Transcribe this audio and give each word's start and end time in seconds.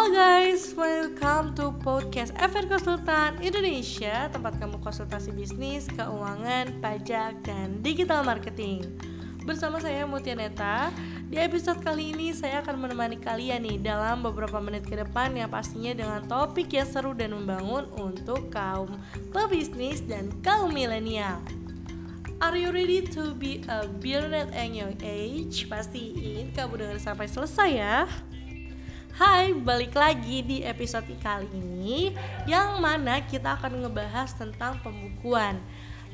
Halo 0.00 0.16
guys, 0.16 0.72
welcome 0.80 1.52
to 1.52 1.76
podcast 1.84 2.32
FR 2.40 2.64
Konsultan 2.64 3.36
Indonesia 3.44 4.32
Tempat 4.32 4.56
kamu 4.56 4.80
konsultasi 4.80 5.28
bisnis, 5.28 5.92
keuangan, 5.92 6.72
pajak, 6.80 7.36
dan 7.44 7.84
digital 7.84 8.24
marketing. 8.24 8.80
Bersama 9.44 9.76
saya 9.76 10.08
Mutia 10.08 10.32
Neta. 10.32 10.88
Di 11.28 11.36
episode 11.36 11.84
kali 11.84 12.16
ini 12.16 12.32
saya 12.32 12.64
akan 12.64 12.80
menemani 12.80 13.20
kalian 13.20 13.60
nih 13.60 13.76
Dalam 13.76 14.24
beberapa 14.24 14.56
menit 14.56 14.88
ke 14.88 14.96
depan 14.96 15.36
yang 15.36 15.52
pastinya 15.52 15.92
dengan 15.92 16.24
topik 16.24 16.72
yang 16.72 16.88
seru 16.88 17.12
dan 17.12 17.36
membangun 17.36 17.84
Untuk 18.00 18.48
kaum 18.48 18.96
pebisnis 19.36 20.00
dan 20.00 20.32
kaum 20.40 20.72
milenial. 20.72 21.44
Are 22.40 22.56
you 22.56 22.72
ready 22.72 23.04
to 23.04 23.36
be 23.36 23.60
a 23.68 23.84
billionaire 23.84 24.48
at 24.56 24.72
young 24.72 24.96
age? 25.04 25.68
Pastiin 25.68 26.56
kamu 26.56 26.88
dengar 26.88 26.96
sampai 26.96 27.28
selesai 27.28 27.68
ya 27.76 28.08
Hai, 29.20 29.52
balik 29.52 29.92
lagi 30.00 30.40
di 30.40 30.64
episode 30.64 31.12
kali 31.20 31.44
ini 31.52 32.16
yang 32.48 32.80
mana 32.80 33.20
kita 33.20 33.52
akan 33.52 33.84
ngebahas 33.84 34.32
tentang 34.32 34.80
pembukuan. 34.80 35.60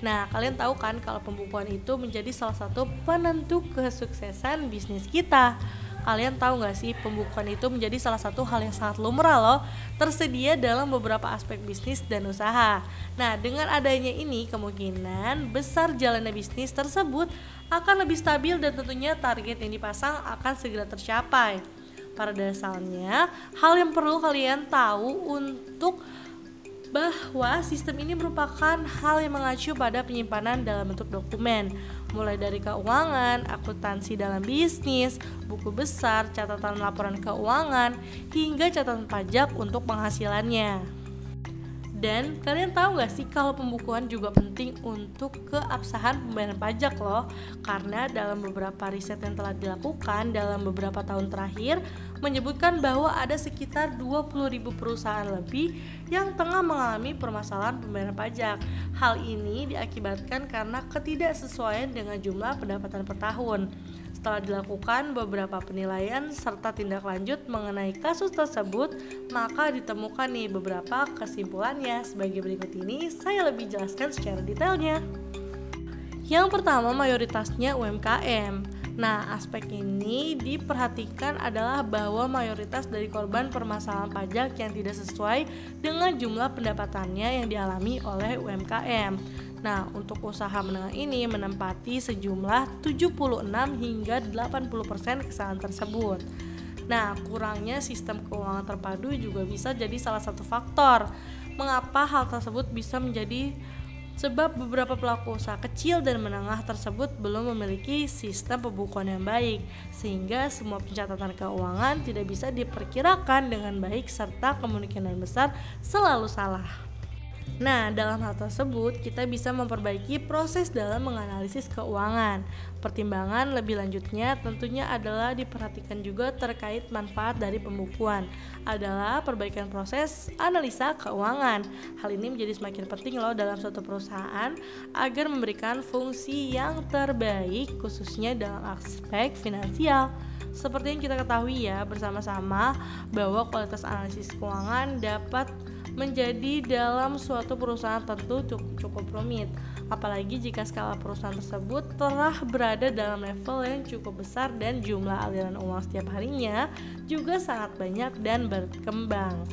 Nah, 0.02 0.26
kalian 0.34 0.58
tahu 0.58 0.74
kan 0.74 0.98
kalau 0.98 1.22
pembukuan 1.22 1.70
itu 1.70 1.94
menjadi 1.94 2.34
salah 2.34 2.58
satu 2.58 2.90
penentu 3.06 3.62
kesuksesan 3.78 4.66
bisnis 4.66 5.06
kita. 5.06 5.54
Kalian 6.02 6.34
tahu 6.34 6.58
nggak 6.58 6.74
sih 6.74 6.98
pembukuan 6.98 7.46
itu 7.46 7.70
menjadi 7.70 7.94
salah 8.02 8.18
satu 8.18 8.42
hal 8.42 8.66
yang 8.66 8.74
sangat 8.74 8.98
lumrah 8.98 9.38
loh 9.38 9.58
tersedia 10.02 10.58
dalam 10.58 10.90
beberapa 10.90 11.30
aspek 11.30 11.62
bisnis 11.62 12.02
dan 12.02 12.26
usaha. 12.26 12.82
Nah, 13.14 13.38
dengan 13.38 13.70
adanya 13.70 14.10
ini 14.10 14.50
kemungkinan 14.50 15.54
besar 15.54 15.94
jalannya 15.94 16.34
bisnis 16.34 16.74
tersebut 16.74 17.30
akan 17.70 18.02
lebih 18.02 18.18
stabil 18.18 18.58
dan 18.58 18.74
tentunya 18.74 19.14
target 19.14 19.62
yang 19.62 19.70
dipasang 19.70 20.18
akan 20.26 20.58
segera 20.58 20.90
tercapai. 20.90 21.75
Pada 22.16 22.32
dasarnya, 22.32 23.28
hal 23.60 23.72
yang 23.76 23.92
perlu 23.92 24.16
kalian 24.24 24.64
tahu 24.72 25.36
untuk 25.36 26.00
bahwa 26.88 27.60
sistem 27.60 28.00
ini 28.00 28.16
merupakan 28.16 28.80
hal 28.80 29.16
yang 29.20 29.36
mengacu 29.36 29.76
pada 29.76 30.00
penyimpanan 30.00 30.64
dalam 30.64 30.88
bentuk 30.88 31.12
dokumen 31.12 31.76
mulai 32.16 32.40
dari 32.40 32.56
keuangan, 32.56 33.44
akuntansi 33.52 34.16
dalam 34.16 34.40
bisnis, 34.40 35.20
buku 35.44 35.68
besar, 35.68 36.32
catatan 36.32 36.80
laporan 36.80 37.20
keuangan, 37.20 38.00
hingga 38.32 38.72
catatan 38.72 39.04
pajak 39.04 39.52
untuk 39.52 39.84
penghasilannya. 39.84 40.95
Dan 41.96 42.36
kalian 42.44 42.76
tahu 42.76 43.00
gak 43.00 43.08
sih 43.08 43.24
kalau 43.24 43.56
pembukuan 43.56 44.04
juga 44.04 44.28
penting 44.28 44.76
untuk 44.84 45.48
keabsahan 45.48 46.20
pembayaran 46.28 46.60
pajak 46.60 46.94
loh? 47.00 47.24
Karena 47.64 48.04
dalam 48.04 48.44
beberapa 48.44 48.92
riset 48.92 49.16
yang 49.24 49.32
telah 49.32 49.56
dilakukan 49.56 50.36
dalam 50.36 50.60
beberapa 50.60 51.00
tahun 51.00 51.32
terakhir 51.32 51.80
Menyebutkan 52.24 52.80
bahwa 52.80 53.12
ada 53.12 53.36
sekitar 53.36 54.00
20 54.00 54.48
ribu 54.48 54.72
perusahaan 54.72 55.28
lebih 55.28 55.76
yang 56.08 56.32
tengah 56.32 56.64
mengalami 56.64 57.12
permasalahan 57.12 57.76
pembayaran 57.76 58.16
pajak. 58.16 58.56
Hal 58.96 59.20
ini 59.20 59.68
diakibatkan 59.68 60.48
karena 60.48 60.80
ketidaksesuaian 60.88 61.92
dengan 61.92 62.16
jumlah 62.16 62.56
pendapatan 62.56 63.04
per 63.04 63.16
tahun 63.20 63.68
setelah 64.16 64.40
dilakukan 64.40 65.12
beberapa 65.12 65.60
penilaian 65.60 66.32
serta 66.32 66.72
tindak 66.72 67.04
lanjut 67.04 67.44
mengenai 67.52 67.92
kasus 67.92 68.32
tersebut, 68.32 68.96
maka 69.28 69.68
ditemukan 69.68 70.32
nih 70.32 70.48
beberapa 70.48 71.04
kesimpulannya. 71.12 72.00
Sebagai 72.00 72.40
berikut 72.40 72.72
ini, 72.72 73.12
saya 73.12 73.44
lebih 73.44 73.68
jelaskan 73.68 74.16
secara 74.16 74.40
detailnya. 74.40 75.04
Yang 76.24 76.48
pertama, 76.48 76.96
mayoritasnya 76.96 77.76
UMKM. 77.76 78.64
Nah, 78.96 79.28
aspek 79.36 79.68
ini 79.76 80.40
diperhatikan 80.40 81.36
adalah 81.36 81.84
bahwa 81.84 82.24
mayoritas 82.40 82.88
dari 82.88 83.12
korban 83.12 83.52
permasalahan 83.52 84.08
pajak 84.08 84.56
yang 84.56 84.72
tidak 84.72 84.96
sesuai 84.96 85.44
dengan 85.84 86.16
jumlah 86.16 86.56
pendapatannya 86.56 87.44
yang 87.44 87.46
dialami 87.52 88.00
oleh 88.00 88.40
UMKM. 88.40 89.44
Nah, 89.66 89.90
untuk 89.98 90.22
usaha 90.22 90.62
menengah 90.62 90.94
ini 90.94 91.26
menempati 91.26 91.98
sejumlah 91.98 92.86
76 92.86 93.50
hingga 93.82 94.22
80% 94.22 95.26
kesalahan 95.26 95.58
tersebut. 95.58 96.22
Nah, 96.86 97.18
kurangnya 97.26 97.82
sistem 97.82 98.22
keuangan 98.30 98.62
terpadu 98.62 99.10
juga 99.18 99.42
bisa 99.42 99.74
jadi 99.74 99.98
salah 99.98 100.22
satu 100.22 100.46
faktor 100.46 101.10
mengapa 101.58 102.06
hal 102.06 102.30
tersebut 102.30 102.70
bisa 102.70 103.02
menjadi 103.02 103.58
sebab 104.14 104.54
beberapa 104.54 104.94
pelaku 104.94 105.34
usaha 105.34 105.58
kecil 105.58 105.98
dan 105.98 106.22
menengah 106.22 106.62
tersebut 106.62 107.10
belum 107.18 107.52
memiliki 107.52 108.06
sistem 108.06 108.70
pembukuan 108.70 109.10
yang 109.10 109.26
baik 109.26 109.66
sehingga 109.90 110.46
semua 110.46 110.78
pencatatan 110.78 111.34
keuangan 111.34 112.06
tidak 112.06 112.24
bisa 112.30 112.54
diperkirakan 112.54 113.50
dengan 113.50 113.76
baik 113.82 114.06
serta 114.06 114.62
kemungkinan 114.62 115.18
besar 115.18 115.52
selalu 115.82 116.30
salah. 116.30 116.85
Nah, 117.56 117.88
dalam 117.88 118.20
hal 118.20 118.36
tersebut, 118.36 119.00
kita 119.00 119.24
bisa 119.24 119.48
memperbaiki 119.48 120.20
proses 120.28 120.68
dalam 120.68 121.08
menganalisis 121.08 121.72
keuangan. 121.72 122.44
Pertimbangan 122.84 123.56
lebih 123.56 123.80
lanjutnya 123.80 124.36
tentunya 124.44 124.84
adalah 124.84 125.32
diperhatikan 125.32 126.04
juga 126.04 126.36
terkait 126.36 126.92
manfaat 126.92 127.40
dari 127.40 127.56
pembukuan, 127.56 128.28
adalah 128.68 129.24
perbaikan 129.24 129.72
proses 129.72 130.28
analisa 130.36 130.92
keuangan. 131.00 131.64
Hal 132.04 132.10
ini 132.12 132.36
menjadi 132.36 132.60
semakin 132.60 132.84
penting 132.92 133.16
loh 133.16 133.32
dalam 133.32 133.56
suatu 133.56 133.80
perusahaan 133.80 134.52
agar 134.92 135.24
memberikan 135.32 135.80
fungsi 135.80 136.52
yang 136.52 136.84
terbaik 136.92 137.72
khususnya 137.80 138.36
dalam 138.36 138.68
aspek 138.76 139.32
finansial. 139.32 140.12
Seperti 140.52 140.92
yang 140.92 141.00
kita 141.00 141.16
ketahui 141.20 141.68
ya 141.68 141.88
bersama-sama 141.88 142.76
bahwa 143.12 143.48
kualitas 143.48 143.84
analisis 143.84 144.32
keuangan 144.36 145.00
dapat 145.00 145.48
menjadi 145.94 146.64
dalam 146.64 147.20
suatu 147.20 147.54
perusahaan 147.54 148.02
tentu 148.02 148.42
cukup, 148.42 148.72
cukup 148.80 149.04
rumit 149.14 149.48
apalagi 149.86 150.42
jika 150.42 150.66
skala 150.66 150.98
perusahaan 150.98 151.34
tersebut 151.34 151.94
telah 151.94 152.34
berada 152.50 152.90
dalam 152.90 153.22
level 153.22 153.62
yang 153.62 153.82
cukup 153.86 154.18
besar 154.18 154.50
dan 154.58 154.82
jumlah 154.82 155.14
aliran 155.30 155.54
uang 155.62 155.78
setiap 155.86 156.10
harinya 156.10 156.66
juga 157.06 157.38
sangat 157.38 157.78
banyak 157.78 158.12
dan 158.22 158.50
berkembang. 158.50 159.46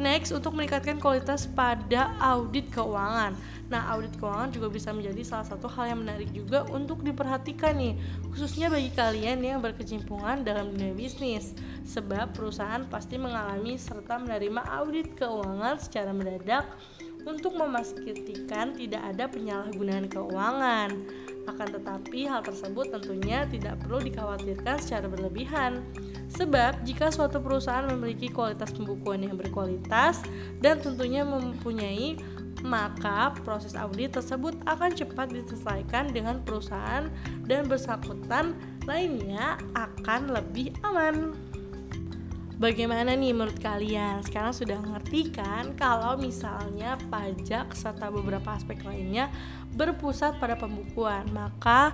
Next, 0.00 0.32
untuk 0.32 0.56
meningkatkan 0.56 0.98
kualitas 0.98 1.44
pada 1.44 2.16
audit 2.16 2.72
keuangan. 2.72 3.36
Nah, 3.72 3.88
audit 3.88 4.12
keuangan 4.20 4.52
juga 4.52 4.68
bisa 4.68 4.92
menjadi 4.92 5.24
salah 5.24 5.48
satu 5.48 5.64
hal 5.64 5.96
yang 5.96 6.04
menarik 6.04 6.28
juga 6.36 6.68
untuk 6.68 7.00
diperhatikan 7.00 7.72
nih, 7.72 7.96
khususnya 8.28 8.68
bagi 8.68 8.92
kalian 8.92 9.40
yang 9.40 9.64
berkecimpungan 9.64 10.44
dalam 10.44 10.76
dunia 10.76 10.92
bisnis. 10.92 11.56
Sebab 11.88 12.36
perusahaan 12.36 12.84
pasti 12.84 13.16
mengalami 13.16 13.80
serta 13.80 14.20
menerima 14.20 14.60
audit 14.76 15.16
keuangan 15.16 15.80
secara 15.80 16.12
mendadak 16.12 16.68
untuk 17.24 17.56
memastikan 17.56 18.76
tidak 18.76 19.02
ada 19.08 19.24
penyalahgunaan 19.32 20.04
keuangan. 20.12 20.90
Akan 21.48 21.68
tetapi 21.72 22.28
hal 22.28 22.44
tersebut 22.44 22.92
tentunya 22.92 23.48
tidak 23.48 23.80
perlu 23.80 24.04
dikhawatirkan 24.04 24.84
secara 24.84 25.08
berlebihan. 25.08 25.80
Sebab 26.28 26.84
jika 26.84 27.08
suatu 27.08 27.40
perusahaan 27.40 27.88
memiliki 27.88 28.28
kualitas 28.28 28.70
pembukuan 28.72 29.24
yang 29.24 29.34
berkualitas 29.34 30.22
dan 30.60 30.76
tentunya 30.78 31.24
mempunyai 31.24 32.20
maka 32.62 33.34
proses 33.42 33.74
audit 33.74 34.14
tersebut 34.14 34.54
akan 34.66 34.94
cepat 34.94 35.34
diselesaikan 35.34 36.14
dengan 36.14 36.40
perusahaan 36.46 37.10
dan 37.46 37.66
bersangkutan 37.66 38.54
lainnya 38.86 39.58
akan 39.74 40.30
lebih 40.30 40.74
aman. 40.86 41.34
Bagaimana 42.62 43.18
nih 43.18 43.34
menurut 43.34 43.58
kalian? 43.58 44.22
Sekarang 44.22 44.54
sudah 44.54 44.78
ngerti 44.78 45.34
kan 45.34 45.74
kalau 45.74 46.14
misalnya 46.14 46.94
pajak 47.10 47.74
serta 47.74 48.06
beberapa 48.06 48.54
aspek 48.54 48.86
lainnya 48.86 49.26
berpusat 49.74 50.38
pada 50.38 50.54
pembukuan, 50.54 51.26
maka 51.34 51.90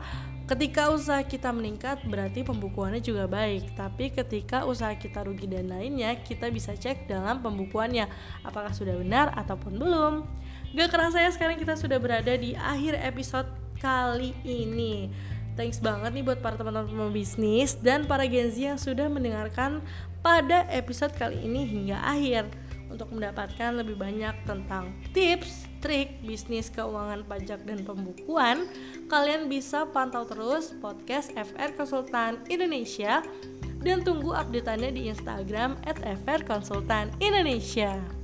Ketika 0.49 0.89
usaha 0.89 1.21
kita 1.21 1.53
meningkat 1.53 2.09
berarti 2.09 2.41
pembukuannya 2.41 3.05
juga 3.05 3.29
baik 3.29 3.77
Tapi 3.77 4.09
ketika 4.09 4.65
usaha 4.65 4.97
kita 4.97 5.21
rugi 5.21 5.45
dan 5.45 5.69
lainnya 5.69 6.17
kita 6.25 6.49
bisa 6.49 6.73
cek 6.73 7.05
dalam 7.05 7.45
pembukuannya 7.45 8.09
Apakah 8.49 8.73
sudah 8.73 8.97
benar 8.97 9.29
ataupun 9.37 9.77
belum 9.77 10.25
Gak 10.77 10.93
kerasa 10.93 11.25
ya 11.25 11.31
sekarang 11.33 11.57
kita 11.57 11.77
sudah 11.77 11.97
berada 11.97 12.35
di 12.37 12.53
akhir 12.53 13.01
episode 13.01 13.49
kali 13.81 14.37
ini 14.45 15.09
Thanks 15.59 15.83
banget 15.83 16.15
nih 16.15 16.23
buat 16.23 16.39
para 16.39 16.55
teman-teman 16.55 17.11
bisnis 17.11 17.75
dan 17.75 18.07
para 18.07 18.31
Gen 18.31 18.47
Z 18.47 18.57
yang 18.63 18.79
sudah 18.79 19.11
mendengarkan 19.11 19.83
pada 20.23 20.63
episode 20.71 21.11
kali 21.19 21.35
ini 21.43 21.67
hingga 21.67 21.99
akhir 21.99 22.47
untuk 22.87 23.11
mendapatkan 23.11 23.75
lebih 23.75 23.99
banyak 23.99 24.39
tentang 24.47 24.95
tips, 25.11 25.67
trik 25.83 26.23
bisnis 26.23 26.71
keuangan 26.71 27.27
pajak 27.27 27.67
dan 27.67 27.83
pembukuan, 27.83 28.71
kalian 29.11 29.51
bisa 29.51 29.83
pantau 29.91 30.23
terus 30.31 30.79
podcast 30.79 31.35
FR 31.35 31.75
Konsultan 31.75 32.39
Indonesia 32.47 33.27
dan 33.83 34.07
tunggu 34.07 34.39
updateannya 34.39 34.95
di 34.95 35.11
Instagram 35.11 35.75
@frkonsultanindonesia. 36.23 38.18